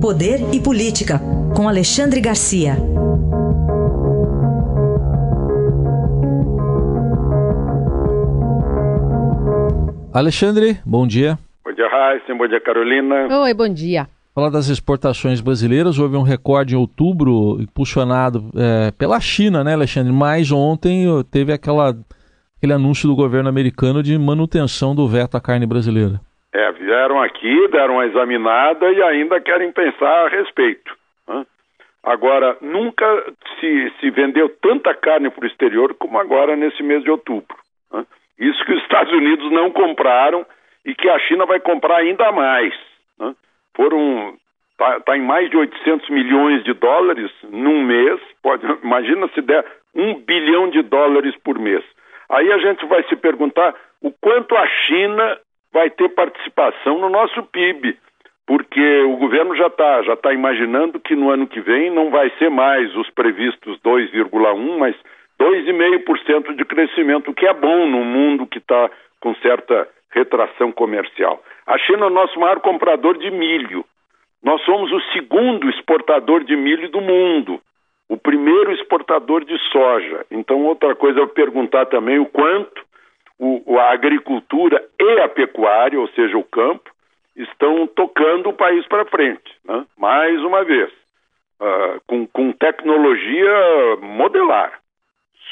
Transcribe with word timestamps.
Poder 0.00 0.54
e 0.54 0.60
Política, 0.60 1.20
com 1.56 1.68
Alexandre 1.68 2.20
Garcia. 2.20 2.76
Alexandre, 10.14 10.78
bom 10.86 11.04
dia. 11.04 11.36
Bom 11.64 11.72
dia, 11.72 11.88
Raíssa. 11.88 12.32
Bom 12.32 12.46
dia, 12.46 12.60
Carolina. 12.60 13.40
Oi, 13.40 13.52
bom 13.52 13.68
dia. 13.68 14.06
Falar 14.32 14.50
das 14.50 14.68
exportações 14.68 15.40
brasileiras, 15.40 15.98
houve 15.98 16.16
um 16.16 16.22
recorde 16.22 16.76
em 16.76 16.78
outubro 16.78 17.60
impulsionado 17.60 18.50
é, 18.54 18.92
pela 18.92 19.18
China, 19.18 19.64
né, 19.64 19.74
Alexandre? 19.74 20.12
Mas 20.12 20.52
ontem 20.52 21.06
teve 21.28 21.52
aquela, 21.52 21.98
aquele 22.56 22.72
anúncio 22.72 23.08
do 23.08 23.16
governo 23.16 23.48
americano 23.48 24.00
de 24.00 24.16
manutenção 24.16 24.94
do 24.94 25.08
veto 25.08 25.36
à 25.36 25.40
carne 25.40 25.66
brasileira. 25.66 26.20
É, 26.52 26.72
vieram 26.72 27.20
aqui, 27.20 27.68
deram 27.68 27.94
uma 27.94 28.06
examinada 28.06 28.90
e 28.90 29.02
ainda 29.02 29.40
querem 29.40 29.70
pensar 29.70 30.26
a 30.26 30.28
respeito. 30.28 30.96
Né? 31.28 31.44
Agora, 32.02 32.56
nunca 32.60 33.06
se, 33.60 33.92
se 34.00 34.10
vendeu 34.10 34.48
tanta 34.60 34.94
carne 34.94 35.30
para 35.30 35.44
o 35.44 35.46
exterior 35.46 35.94
como 35.94 36.18
agora 36.18 36.56
nesse 36.56 36.82
mês 36.82 37.02
de 37.02 37.10
outubro. 37.10 37.56
Né? 37.92 38.06
Isso 38.38 38.64
que 38.64 38.72
os 38.72 38.82
Estados 38.82 39.12
Unidos 39.12 39.50
não 39.52 39.70
compraram 39.70 40.46
e 40.86 40.94
que 40.94 41.08
a 41.08 41.18
China 41.18 41.44
vai 41.44 41.60
comprar 41.60 41.96
ainda 41.98 42.32
mais. 42.32 42.72
Né? 43.18 43.34
Foram 43.74 44.34
está 44.78 45.00
tá 45.00 45.16
em 45.16 45.22
mais 45.22 45.50
de 45.50 45.56
800 45.56 46.08
milhões 46.08 46.62
de 46.64 46.72
dólares 46.72 47.30
num 47.50 47.82
mês. 47.82 48.20
Pode, 48.42 48.64
imagina 48.82 49.28
se 49.34 49.42
der 49.42 49.64
um 49.94 50.14
bilhão 50.14 50.70
de 50.70 50.82
dólares 50.82 51.34
por 51.42 51.58
mês. 51.58 51.84
Aí 52.30 52.52
a 52.52 52.58
gente 52.58 52.86
vai 52.86 53.02
se 53.04 53.16
perguntar 53.16 53.74
o 54.00 54.12
quanto 54.12 54.56
a 54.56 54.66
China 54.66 55.38
vai 55.72 55.90
ter 55.90 56.08
participação 56.10 56.98
no 56.98 57.08
nosso 57.08 57.42
PIB, 57.44 57.96
porque 58.46 59.02
o 59.02 59.16
governo 59.16 59.54
já 59.56 59.66
está 59.66 60.02
já 60.02 60.16
tá 60.16 60.32
imaginando 60.32 60.98
que 60.98 61.14
no 61.14 61.30
ano 61.30 61.46
que 61.46 61.60
vem 61.60 61.90
não 61.90 62.10
vai 62.10 62.30
ser 62.38 62.50
mais 62.50 62.94
os 62.96 63.08
previstos 63.10 63.78
2,1, 63.80 64.78
mas 64.78 64.96
2,5% 65.40 66.56
de 66.56 66.64
crescimento, 66.64 67.30
o 67.30 67.34
que 67.34 67.46
é 67.46 67.54
bom 67.54 67.86
no 67.86 68.04
mundo 68.04 68.46
que 68.46 68.58
está 68.58 68.90
com 69.20 69.34
certa 69.36 69.88
retração 70.10 70.72
comercial. 70.72 71.42
A 71.66 71.78
China 71.78 72.04
é 72.04 72.06
o 72.06 72.10
nosso 72.10 72.38
maior 72.40 72.60
comprador 72.60 73.18
de 73.18 73.30
milho. 73.30 73.84
Nós 74.42 74.62
somos 74.64 74.90
o 74.92 75.00
segundo 75.12 75.68
exportador 75.68 76.44
de 76.44 76.56
milho 76.56 76.88
do 76.90 77.00
mundo, 77.00 77.60
o 78.08 78.16
primeiro 78.16 78.72
exportador 78.72 79.44
de 79.44 79.56
soja. 79.70 80.24
Então, 80.30 80.64
outra 80.64 80.94
coisa 80.94 81.20
é 81.20 81.26
perguntar 81.26 81.86
também 81.86 82.18
o 82.18 82.26
quanto 82.26 82.87
o, 83.38 83.78
a 83.78 83.92
agricultura 83.92 84.84
e 84.98 85.20
a 85.20 85.28
pecuária, 85.28 85.98
ou 85.98 86.08
seja, 86.08 86.36
o 86.36 86.44
campo, 86.44 86.90
estão 87.36 87.86
tocando 87.86 88.48
o 88.48 88.52
país 88.52 88.86
para 88.88 89.04
frente. 89.04 89.54
Né? 89.64 89.86
Mais 89.96 90.40
uma 90.42 90.64
vez, 90.64 90.90
uh, 91.60 92.00
com, 92.06 92.26
com 92.26 92.52
tecnologia 92.52 93.96
modelar, 94.02 94.80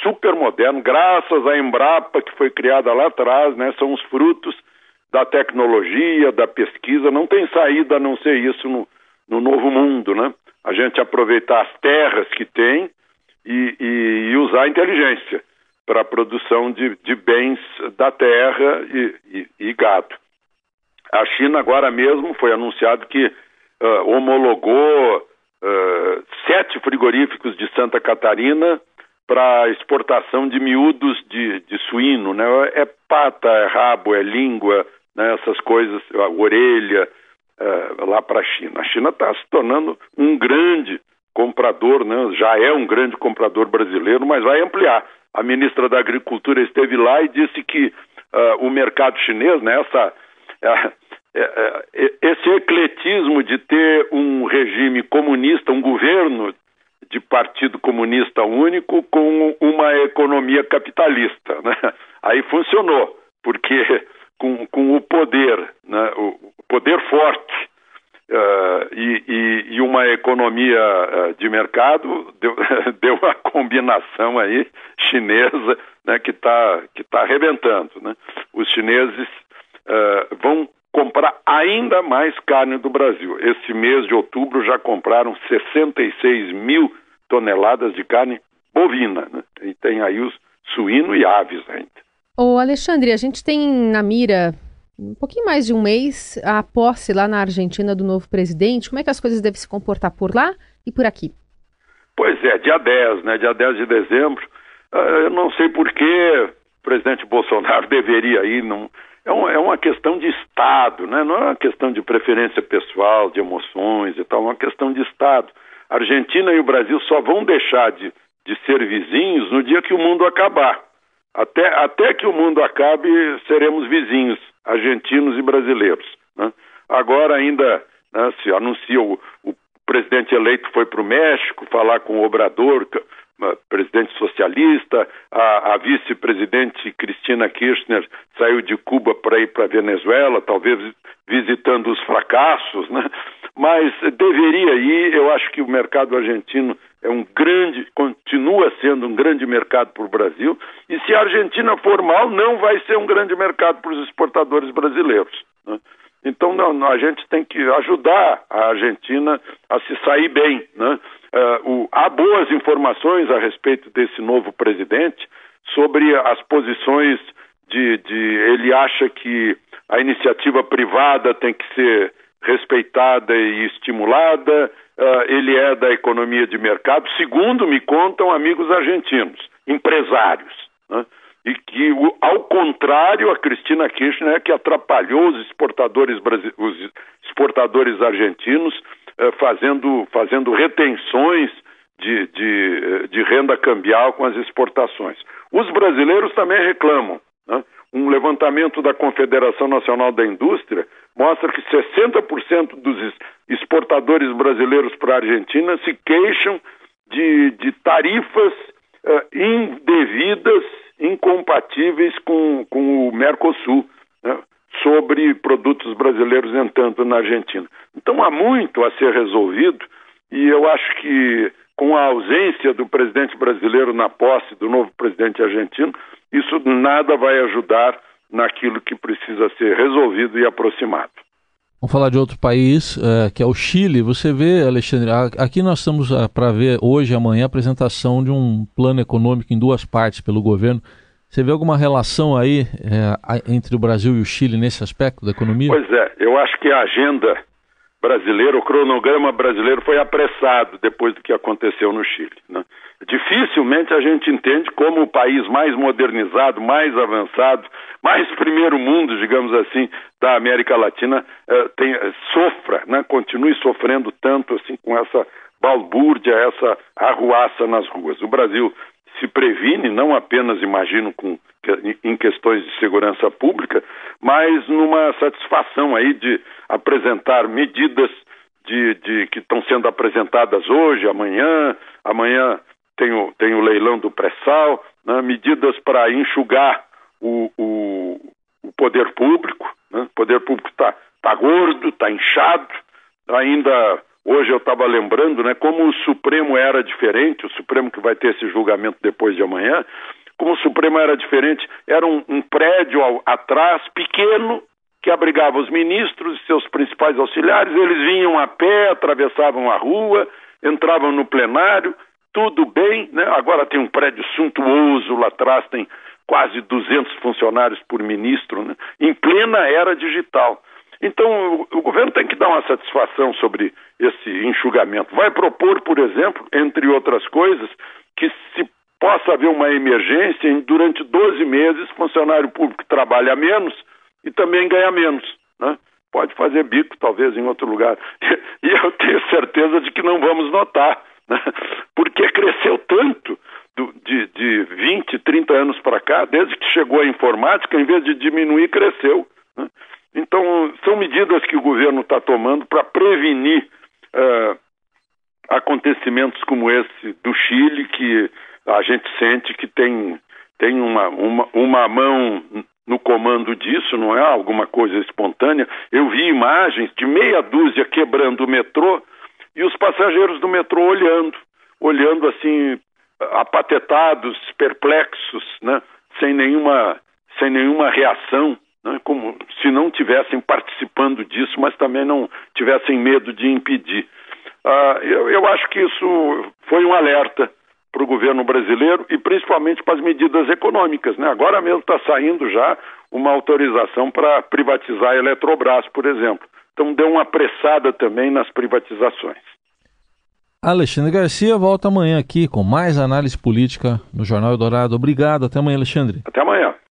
super 0.02 0.34
moderno, 0.34 0.82
graças 0.82 1.46
à 1.46 1.56
Embrapa, 1.56 2.20
que 2.20 2.32
foi 2.36 2.50
criada 2.50 2.92
lá 2.92 3.06
atrás, 3.06 3.56
né? 3.56 3.72
são 3.78 3.92
os 3.92 4.02
frutos 4.02 4.56
da 5.12 5.24
tecnologia, 5.24 6.32
da 6.32 6.48
pesquisa, 6.48 7.10
não 7.10 7.26
tem 7.26 7.46
saída 7.48 7.96
a 7.96 8.00
não 8.00 8.16
ser 8.18 8.36
isso 8.36 8.68
no, 8.68 8.88
no 9.28 9.40
novo 9.40 9.70
mundo, 9.70 10.14
né? 10.14 10.34
A 10.64 10.72
gente 10.72 11.00
aproveitar 11.00 11.62
as 11.62 11.80
terras 11.80 12.26
que 12.30 12.44
tem 12.44 12.90
e, 13.46 13.76
e, 13.78 14.30
e 14.32 14.36
usar 14.36 14.62
a 14.62 14.68
inteligência 14.68 15.42
para 15.86 16.00
a 16.00 16.04
produção 16.04 16.72
de, 16.72 16.96
de, 17.04 17.14
bens 17.14 17.60
da 17.96 18.10
terra 18.10 18.82
e, 18.92 19.14
e, 19.32 19.46
e, 19.68 19.72
gado. 19.72 20.14
A 21.12 21.24
China 21.24 21.60
agora 21.60 21.90
mesmo 21.90 22.34
foi 22.34 22.52
anunciado 22.52 23.06
que 23.06 23.24
uh, 23.26 24.10
homologou 24.10 25.18
uh, 25.18 26.24
sete 26.46 26.80
frigoríficos 26.80 27.56
de 27.56 27.72
Santa 27.74 28.00
Catarina 28.00 28.80
para 29.28 29.68
exportação 29.70 30.48
de 30.48 30.58
miúdos 30.58 31.24
de, 31.28 31.60
de, 31.60 31.78
suíno, 31.88 32.34
né? 32.34 32.44
É 32.74 32.86
pata, 33.08 33.48
é 33.48 33.66
rabo, 33.66 34.14
é 34.14 34.22
língua, 34.22 34.86
né? 35.14 35.34
essas 35.34 35.58
coisas, 35.60 36.02
a 36.14 36.28
orelha, 36.28 37.08
uh, 37.60 38.06
lá 38.06 38.22
para 38.22 38.40
a 38.40 38.44
China. 38.44 38.80
A 38.80 38.84
China 38.84 39.10
está 39.10 39.32
se 39.34 39.44
tornando 39.50 39.98
um 40.16 40.36
grande 40.36 41.00
comprador, 41.34 42.04
né? 42.04 42.34
já 42.36 42.58
é 42.58 42.72
um 42.72 42.86
grande 42.86 43.16
comprador 43.16 43.66
brasileiro, 43.66 44.24
mas 44.24 44.42
vai 44.42 44.60
ampliar 44.60 45.04
a 45.36 45.42
ministra 45.42 45.88
da 45.88 45.98
Agricultura 45.98 46.62
esteve 46.62 46.96
lá 46.96 47.22
e 47.22 47.28
disse 47.28 47.62
que 47.62 47.86
uh, 47.86 48.66
o 48.66 48.70
mercado 48.70 49.18
chinês, 49.18 49.62
né, 49.62 49.80
essa, 49.80 50.12
uh, 50.64 50.92
esse 52.22 52.48
ecletismo 52.48 53.42
de 53.42 53.58
ter 53.58 54.08
um 54.10 54.46
regime 54.46 55.02
comunista, 55.02 55.72
um 55.72 55.82
governo 55.82 56.54
de 57.10 57.20
partido 57.20 57.78
comunista 57.78 58.42
único 58.44 59.02
com 59.04 59.54
uma 59.60 59.94
economia 59.98 60.64
capitalista. 60.64 61.60
Né? 61.62 61.76
Aí 62.22 62.42
funcionou, 62.44 63.16
porque 63.42 64.06
com, 64.38 64.66
com 64.68 64.96
o 64.96 65.00
poder, 65.02 65.58
né, 65.86 66.12
o 66.16 66.52
poder 66.66 66.98
forte 67.10 67.68
Uh, 68.28 68.92
e, 68.92 69.24
e, 69.28 69.74
e, 69.76 69.80
uma 69.80 70.04
economia 70.08 70.80
uh, 70.80 71.34
de 71.38 71.48
mercado 71.48 72.34
deu, 72.40 72.56
deu 73.00 73.14
uma 73.14 73.34
combinação 73.36 74.36
aí 74.36 74.66
chinesa 74.98 75.78
né, 76.04 76.18
que 76.18 76.32
está 76.32 76.82
que 76.92 77.04
tá 77.04 77.20
arrebentando. 77.20 77.92
Né? 78.02 78.16
Os 78.52 78.68
chineses 78.70 79.28
uh, 79.86 80.36
vão 80.42 80.68
comprar 80.90 81.36
ainda 81.46 82.02
mais 82.02 82.34
carne 82.46 82.78
do 82.78 82.90
Brasil. 82.90 83.38
Esse 83.38 83.72
mês 83.72 84.08
de 84.08 84.14
outubro 84.14 84.64
já 84.64 84.76
compraram 84.76 85.36
66 85.46 86.52
mil 86.52 86.92
toneladas 87.28 87.94
de 87.94 88.02
carne 88.02 88.40
bovina. 88.74 89.28
Né? 89.32 89.44
E 89.62 89.74
tem 89.74 90.02
aí 90.02 90.18
os 90.18 90.34
suíno 90.74 91.14
e 91.14 91.24
aves 91.24 91.62
ainda. 91.68 91.90
Ô 92.36 92.58
Alexandre, 92.58 93.12
a 93.12 93.16
gente 93.16 93.44
tem 93.44 93.68
na 93.68 94.02
mira 94.02 94.52
um 94.98 95.14
pouquinho 95.14 95.44
mais 95.44 95.66
de 95.66 95.74
um 95.74 95.82
mês 95.82 96.40
a 96.44 96.62
posse 96.62 97.12
lá 97.12 97.28
na 97.28 97.40
Argentina 97.40 97.94
do 97.94 98.04
novo 98.04 98.28
presidente. 98.28 98.88
Como 98.88 98.98
é 98.98 99.04
que 99.04 99.10
as 99.10 99.20
coisas 99.20 99.40
devem 99.40 99.58
se 99.58 99.68
comportar 99.68 100.10
por 100.10 100.34
lá 100.34 100.54
e 100.86 100.92
por 100.92 101.04
aqui? 101.04 101.32
Pois 102.16 102.42
é, 102.42 102.58
dia 102.58 102.78
10, 102.78 103.24
né? 103.24 103.36
Dia 103.36 103.52
10 103.52 103.76
de 103.76 103.86
dezembro. 103.86 104.42
Uh, 104.92 105.24
eu 105.24 105.30
não 105.30 105.50
sei 105.52 105.68
por 105.68 105.92
que 105.92 106.04
o 106.04 106.82
presidente 106.82 107.26
Bolsonaro 107.28 107.86
deveria 107.88 108.44
ir. 108.44 108.62
Não, 108.62 108.90
é, 109.24 109.32
um, 109.32 109.48
é 109.48 109.58
uma 109.58 109.76
questão 109.76 110.18
de 110.18 110.28
Estado, 110.28 111.06
né? 111.06 111.22
Não 111.24 111.36
é 111.36 111.40
uma 111.40 111.56
questão 111.56 111.92
de 111.92 112.00
preferência 112.00 112.62
pessoal, 112.62 113.30
de 113.30 113.40
emoções 113.40 114.16
e 114.16 114.24
tal, 114.24 114.40
é 114.40 114.44
uma 114.44 114.56
questão 114.56 114.92
de 114.92 115.02
Estado. 115.02 115.48
A 115.90 115.96
Argentina 115.96 116.52
e 116.52 116.58
o 116.58 116.64
Brasil 116.64 116.98
só 117.00 117.20
vão 117.20 117.44
deixar 117.44 117.92
de, 117.92 118.12
de 118.46 118.58
ser 118.64 118.84
vizinhos 118.86 119.52
no 119.52 119.62
dia 119.62 119.82
que 119.82 119.92
o 119.92 119.98
mundo 119.98 120.24
acabar. 120.24 120.85
Até, 121.36 121.66
até 121.84 122.14
que 122.14 122.26
o 122.26 122.32
mundo 122.32 122.62
acabe, 122.62 123.08
seremos 123.46 123.86
vizinhos 123.88 124.38
argentinos 124.64 125.38
e 125.38 125.42
brasileiros. 125.42 126.06
Né? 126.34 126.52
Agora 126.88 127.36
ainda 127.36 127.84
né, 128.12 128.32
se 128.42 128.50
anuncia 128.52 129.00
o, 129.00 129.20
o 129.44 129.54
presidente 129.84 130.34
eleito 130.34 130.68
foi 130.72 130.86
para 130.86 131.00
o 131.00 131.04
México 131.04 131.66
falar 131.70 132.00
com 132.00 132.18
o 132.18 132.24
Obrador, 132.24 132.86
presidente 133.68 134.12
socialista, 134.14 135.06
a, 135.30 135.74
a 135.74 135.76
vice-presidente 135.76 136.90
Cristina 136.92 137.48
Kirchner 137.48 138.08
saiu 138.38 138.62
de 138.62 138.76
Cuba 138.78 139.14
para 139.14 139.38
ir 139.38 139.48
para 139.48 139.64
a 139.64 139.68
Venezuela, 139.68 140.40
talvez 140.40 140.78
visitando 141.28 141.90
os 141.90 142.00
fracassos, 142.04 142.88
né? 142.88 143.04
Mas 143.58 143.92
deveria 144.16 144.74
ir, 144.74 145.14
eu 145.14 145.32
acho 145.32 145.50
que 145.50 145.62
o 145.62 145.68
mercado 145.68 146.16
argentino 146.16 146.76
é 147.02 147.08
um 147.08 147.24
grande, 147.36 147.86
continua 147.94 148.72
sendo 148.80 149.06
um 149.06 149.14
grande 149.14 149.46
mercado 149.46 149.92
para 149.92 150.04
o 150.04 150.08
Brasil, 150.08 150.58
e 150.88 150.98
se 151.00 151.14
a 151.14 151.20
Argentina 151.20 151.76
for 151.78 152.02
mal, 152.02 152.30
não 152.30 152.58
vai 152.58 152.80
ser 152.80 152.96
um 152.96 153.06
grande 153.06 153.34
mercado 153.36 153.80
para 153.80 153.92
os 153.92 154.08
exportadores 154.08 154.70
brasileiros. 154.70 155.44
Né? 155.66 155.78
Então, 156.24 156.52
não, 156.54 156.84
a 156.86 156.98
gente 156.98 157.26
tem 157.28 157.44
que 157.44 157.58
ajudar 157.58 158.42
a 158.50 158.68
Argentina 158.70 159.40
a 159.68 159.80
se 159.80 159.96
sair 160.04 160.28
bem. 160.28 160.66
Né? 160.74 160.98
Uh, 161.32 161.70
o, 161.70 161.88
há 161.92 162.08
boas 162.08 162.50
informações 162.50 163.30
a 163.30 163.38
respeito 163.38 163.90
desse 163.90 164.20
novo 164.20 164.52
presidente 164.52 165.28
sobre 165.74 166.16
as 166.16 166.40
posições 166.42 167.20
de, 167.68 167.98
de. 167.98 168.14
Ele 168.14 168.72
acha 168.72 169.08
que 169.08 169.56
a 169.88 170.00
iniciativa 170.00 170.64
privada 170.64 171.32
tem 171.34 171.54
que 171.54 171.64
ser 171.74 172.12
respeitada 172.42 173.36
e 173.36 173.66
estimulada, 173.66 174.70
uh, 174.98 175.22
ele 175.28 175.56
é 175.56 175.74
da 175.74 175.90
economia 175.90 176.46
de 176.46 176.58
mercado, 176.58 177.08
segundo 177.16 177.66
me 177.66 177.80
contam 177.80 178.32
amigos 178.32 178.70
argentinos, 178.70 179.38
empresários. 179.66 180.52
Né? 180.88 181.04
E 181.44 181.54
que, 181.54 181.94
ao 182.20 182.40
contrário, 182.44 183.30
a 183.30 183.36
Cristina 183.36 183.88
Kirchner 183.88 184.34
é 184.34 184.40
que 184.40 184.50
atrapalhou 184.50 185.28
os 185.28 185.46
exportadores, 185.46 186.20
os 186.58 186.90
exportadores 187.24 188.00
argentinos, 188.02 188.74
uh, 189.20 189.32
fazendo, 189.38 190.06
fazendo 190.12 190.52
retenções 190.52 191.50
de, 191.98 192.26
de, 192.26 193.08
de, 193.08 193.22
renda 193.22 193.56
cambial 193.56 194.12
com 194.12 194.24
as 194.24 194.36
exportações. 194.36 195.16
Os 195.50 195.70
brasileiros 195.70 196.32
também 196.34 196.60
reclamam. 196.66 197.20
Né? 197.46 197.64
Um 197.92 198.10
levantamento 198.10 198.82
da 198.82 198.92
Confederação 198.92 199.68
Nacional 199.68 200.12
da 200.12 200.26
Indústria 200.26 200.86
mostra 201.16 201.52
que 201.52 201.62
60% 201.62 202.76
dos, 202.76 203.14
exportadores 203.48 204.32
brasileiros 204.32 204.94
para 204.96 205.14
a 205.14 205.16
Argentina 205.18 205.78
se 205.84 205.94
queixam 206.04 206.60
de, 207.10 207.50
de 207.52 207.72
tarifas 207.72 208.52
uh, 209.04 209.38
indevidas, 209.38 210.64
incompatíveis 210.98 212.18
com, 212.20 212.66
com 212.68 213.08
o 213.08 213.12
Mercosul, 213.12 213.88
né, 214.22 214.38
sobre 214.82 215.34
produtos 215.34 215.94
brasileiros 215.94 216.54
entrando 216.54 217.04
na 217.04 217.16
Argentina. 217.16 217.66
Então 217.96 218.22
há 218.22 218.30
muito 218.30 218.84
a 218.84 218.90
ser 218.92 219.12
resolvido 219.12 219.84
e 220.30 220.48
eu 220.48 220.68
acho 220.68 220.96
que 220.96 221.52
com 221.76 221.96
a 221.96 222.06
ausência 222.06 222.74
do 222.74 222.86
presidente 222.86 223.36
brasileiro 223.36 223.92
na 223.92 224.08
posse 224.08 224.54
do 224.56 224.68
novo 224.68 224.90
presidente 224.96 225.42
argentino, 225.42 225.92
isso 226.32 226.58
nada 226.64 227.16
vai 227.16 227.38
ajudar 227.40 227.98
naquilo 228.30 228.80
que 228.80 228.94
precisa 228.94 229.50
ser 229.58 229.76
resolvido 229.76 230.38
e 230.38 230.46
aproximado. 230.46 231.10
Vamos 231.80 231.92
falar 231.92 232.10
de 232.10 232.18
outro 232.18 232.38
país, 232.38 232.98
é, 232.98 233.30
que 233.30 233.42
é 233.42 233.46
o 233.46 233.52
Chile. 233.52 234.00
Você 234.00 234.32
vê, 234.32 234.66
Alexandre, 234.66 235.10
aqui 235.38 235.62
nós 235.62 235.80
estamos 235.80 236.10
é, 236.10 236.26
para 236.26 236.50
ver 236.50 236.78
hoje 236.80 237.12
e 237.12 237.16
amanhã 237.16 237.44
a 237.44 237.46
apresentação 237.46 238.24
de 238.24 238.30
um 238.30 238.64
plano 238.74 239.00
econômico 239.00 239.52
em 239.52 239.58
duas 239.58 239.84
partes 239.84 240.20
pelo 240.20 240.42
governo. 240.42 240.80
Você 241.28 241.42
vê 241.42 241.52
alguma 241.52 241.76
relação 241.76 242.36
aí 242.36 242.62
é, 242.80 243.52
entre 243.52 243.76
o 243.76 243.78
Brasil 243.78 244.16
e 244.16 244.20
o 244.20 244.24
Chile 244.24 244.56
nesse 244.56 244.82
aspecto 244.82 245.24
da 245.24 245.32
economia? 245.32 245.68
Pois 245.68 245.90
é, 245.92 246.12
eu 246.18 246.38
acho 246.38 246.58
que 246.60 246.72
a 246.72 246.80
agenda 246.80 247.36
brasileira, 248.00 248.56
o 248.56 248.62
cronograma 248.62 249.32
brasileiro 249.32 249.82
foi 249.82 249.98
apressado 249.98 250.78
depois 250.80 251.14
do 251.14 251.22
que 251.22 251.32
aconteceu 251.32 251.92
no 251.92 252.04
Chile. 252.04 252.36
Né? 252.48 252.64
Dificilmente 253.04 253.92
a 253.92 254.00
gente 254.00 254.30
entende 254.30 254.70
como 254.70 255.02
o 255.02 255.06
país 255.06 255.46
mais 255.48 255.74
modernizado, 255.74 256.60
mais 256.60 256.96
avançado, 256.96 257.68
mais 258.02 258.26
primeiro 258.36 258.78
mundo, 258.78 259.18
digamos 259.18 259.52
assim, 259.52 259.88
da 260.20 260.36
América 260.36 260.76
Latina 260.76 261.24
eh, 261.46 261.70
tem, 261.76 261.92
eh, 261.92 262.12
sofra, 262.32 262.82
né? 262.86 263.04
continue 263.06 263.54
sofrendo 263.56 264.10
tanto 264.12 264.54
assim 264.54 264.76
com 264.82 264.96
essa 264.96 265.26
balbúrdia, 265.60 266.32
essa 266.32 266.78
arruaça 266.96 267.66
nas 267.66 267.86
ruas. 267.88 268.20
O 268.22 268.28
Brasil 268.28 268.72
se 269.20 269.26
previne, 269.28 269.90
não 269.90 270.14
apenas, 270.14 270.62
imagino, 270.62 271.12
com, 271.12 271.38
em 272.02 272.16
questões 272.16 272.64
de 272.64 272.78
segurança 272.78 273.30
pública, 273.30 273.82
mas 274.22 274.66
numa 274.68 275.12
satisfação 275.20 275.94
aí 275.94 276.14
de 276.14 276.40
apresentar 276.68 277.46
medidas 277.48 278.10
de, 278.66 278.94
de 278.94 279.26
que 279.28 279.38
estão 279.38 279.62
sendo 279.64 279.86
apresentadas 279.86 280.68
hoje, 280.68 281.08
amanhã, 281.08 281.76
amanhã 282.04 282.58
tem 282.96 283.12
o, 283.12 283.32
tem 283.38 283.54
o 283.54 283.60
leilão 283.60 283.98
do 283.98 284.10
pré-sal, 284.10 284.84
né, 285.04 285.22
medidas 285.22 285.78
para 285.80 286.10
enxugar 286.10 286.84
o, 287.20 287.50
o, 287.58 288.20
o, 288.62 288.72
poder 288.76 289.12
público. 289.14 289.68
Né, 289.90 290.02
o 290.02 290.14
poder 290.14 290.40
público 290.40 290.68
está 290.68 290.94
tá 291.22 291.34
gordo, 291.34 291.88
está 291.88 292.10
inchado, 292.10 292.68
ainda 293.28 294.02
Hoje 294.28 294.50
eu 294.50 294.56
estava 294.56 294.84
lembrando, 294.86 295.44
né, 295.44 295.54
como 295.54 295.86
o 295.86 295.92
Supremo 296.04 296.56
era 296.56 296.82
diferente, 296.82 297.46
o 297.46 297.50
Supremo 297.50 297.92
que 297.92 298.00
vai 298.00 298.16
ter 298.16 298.34
esse 298.34 298.48
julgamento 298.48 298.98
depois 299.00 299.36
de 299.36 299.42
amanhã, 299.42 299.84
como 300.36 300.52
o 300.52 300.58
Supremo 300.58 300.98
era 300.98 301.16
diferente, 301.16 301.64
era 301.86 302.04
um, 302.04 302.24
um 302.28 302.42
prédio 302.42 303.00
ao, 303.00 303.22
atrás, 303.24 303.80
pequeno, 303.94 304.64
que 305.00 305.12
abrigava 305.12 305.58
os 305.58 305.70
ministros 305.70 306.40
e 306.40 306.46
seus 306.46 306.66
principais 306.66 307.16
auxiliares, 307.16 307.72
eles 307.72 307.98
vinham 307.98 308.36
a 308.36 308.48
pé, 308.48 308.90
atravessavam 308.90 309.70
a 309.70 309.76
rua, 309.76 310.26
entravam 310.60 311.12
no 311.12 311.24
plenário, 311.24 311.94
tudo 312.36 312.66
bem, 312.66 313.08
né? 313.14 313.24
agora 313.34 313.64
tem 313.64 313.80
um 313.80 313.86
prédio 313.86 314.22
suntuoso 314.36 315.16
lá 315.16 315.28
atrás, 315.28 315.66
tem 315.70 315.88
quase 316.26 316.60
200 316.60 317.10
funcionários 317.22 317.80
por 317.88 318.02
ministro, 318.02 318.62
né? 318.62 318.76
em 319.00 319.14
plena 319.14 319.58
era 319.66 319.96
digital. 319.96 320.62
Então, 321.00 321.66
o, 321.72 321.80
governo 321.80 322.12
tem 322.12 322.26
que 322.26 322.36
dar 322.36 322.48
uma 322.48 322.60
satisfação 322.66 323.32
sobre 323.34 323.72
esse 323.98 324.30
enxugamento. 324.44 325.14
Vai 325.14 325.30
propor, 325.30 325.80
por 325.80 325.98
exemplo, 325.98 326.46
entre 326.52 326.86
outras 326.88 327.26
coisas, 327.28 327.70
que 328.18 328.30
se 328.54 328.68
possa 329.00 329.32
haver 329.32 329.48
uma 329.48 329.70
emergência 329.70 330.46
em 330.46 330.60
durante 330.60 331.02
12 331.04 331.42
meses, 331.42 331.88
funcionário 331.96 332.50
público 332.50 332.84
trabalha 332.84 333.34
menos 333.34 333.72
e 334.22 334.30
também 334.30 334.68
ganha 334.68 334.90
menos. 334.90 335.24
Né? 335.58 335.78
Pode 336.12 336.34
fazer 336.34 336.64
bico, 336.64 336.98
talvez, 336.98 337.34
em 337.34 337.46
outro 337.46 337.66
lugar. 337.66 337.96
E 338.62 338.68
eu 338.68 338.90
tenho 338.92 339.20
certeza 339.28 339.80
de 339.80 339.92
que 339.92 340.02
não 340.02 340.18
vamos 340.18 340.50
notar, 340.50 341.00
né? 341.28 341.40
porque 341.94 342.28
cresceu 342.30 342.78
tanto 342.78 343.38
do, 343.76 343.92
de, 344.04 344.26
de 344.28 344.64
20, 344.64 345.18
30 345.18 345.52
anos 345.52 345.78
para 345.80 346.00
cá, 346.00 346.24
desde 346.24 346.56
que 346.56 346.66
chegou 346.72 347.00
a 347.00 347.06
informática, 347.06 347.78
em 347.78 347.84
vez 347.84 348.04
de 348.04 348.14
diminuir, 348.14 348.68
cresceu. 348.68 349.26
Né? 349.56 349.68
Então, 350.14 350.72
são 350.84 350.96
medidas 350.96 351.44
que 351.44 351.56
o 351.56 351.62
governo 351.62 352.00
está 352.00 352.20
tomando 352.20 352.64
para 352.66 352.82
prevenir 352.84 353.68
uh, 354.14 354.58
acontecimentos 355.48 356.42
como 356.44 356.70
esse 356.70 357.12
do 357.22 357.34
Chile, 357.34 357.86
que 357.88 358.30
a 358.66 358.82
gente 358.82 359.06
sente 359.18 359.54
que 359.54 359.66
tem, 359.66 360.18
tem 360.58 360.80
uma, 360.80 361.08
uma, 361.08 361.48
uma 361.52 361.88
mão 361.88 362.42
no 362.86 362.98
comando 362.98 363.54
disso, 363.56 363.96
não 363.96 364.16
é 364.16 364.20
alguma 364.20 364.66
coisa 364.66 364.96
espontânea. 364.98 365.68
Eu 365.90 366.08
vi 366.08 366.28
imagens 366.28 366.90
de 366.96 367.04
meia 367.04 367.42
dúzia 367.42 367.84
quebrando 367.84 368.44
o 368.44 368.48
metrô 368.48 369.02
e 369.56 369.64
os 369.64 369.74
passageiros 369.76 370.38
do 370.40 370.48
metrô 370.48 370.82
olhando, 370.82 371.36
olhando 371.80 372.28
assim, 372.28 372.78
apatetados, 373.32 374.38
perplexos, 374.58 375.44
né? 375.62 375.82
sem, 376.20 376.34
nenhuma, 376.34 377.00
sem 377.38 377.50
nenhuma 377.50 377.90
reação 377.90 378.58
né, 378.86 379.00
como 379.02 379.36
se 379.60 379.70
não 379.70 379.90
tivessem 379.90 380.40
participando 380.40 381.24
disso, 381.24 381.60
mas 381.60 381.76
também 381.76 382.04
não 382.04 382.30
tivessem 382.54 382.96
medo 382.96 383.32
de 383.32 383.48
impedir. 383.48 384.06
Ah, 384.64 384.98
eu, 385.02 385.28
eu 385.28 385.46
acho 385.48 385.68
que 385.70 385.80
isso 385.80 386.52
foi 386.68 386.84
um 386.84 386.94
alerta 386.94 387.50
para 387.90 388.02
o 388.02 388.06
governo 388.06 388.44
brasileiro 388.44 389.04
e 389.08 389.18
principalmente 389.18 389.82
para 389.82 389.94
as 389.94 390.00
medidas 390.00 390.48
econômicas. 390.48 391.16
Né? 391.16 391.28
Agora 391.28 391.60
mesmo 391.60 391.80
está 391.80 391.98
saindo 392.00 392.48
já 392.50 392.78
uma 393.10 393.32
autorização 393.32 394.10
para 394.10 394.42
privatizar 394.42 395.10
a 395.10 395.16
Eletrobras, 395.16 395.88
por 395.88 396.06
exemplo. 396.06 396.46
Então 396.76 396.92
deu 396.92 397.08
uma 397.08 397.22
apressada 397.22 397.90
também 397.90 398.30
nas 398.30 398.50
privatizações. 398.52 399.38
Alexandre 400.62 401.10
Garcia 401.10 401.56
volta 401.56 401.88
amanhã 401.88 402.18
aqui 402.18 402.46
com 402.46 402.62
mais 402.62 402.98
análise 402.98 403.38
política 403.38 403.98
no 404.12 404.26
Jornal 404.26 404.50
Eldorado. 404.50 404.94
Obrigado, 404.94 405.46
até 405.46 405.58
amanhã, 405.58 405.78
Alexandre. 405.78 406.20
Até 406.26 406.42
amanhã. 406.42 406.74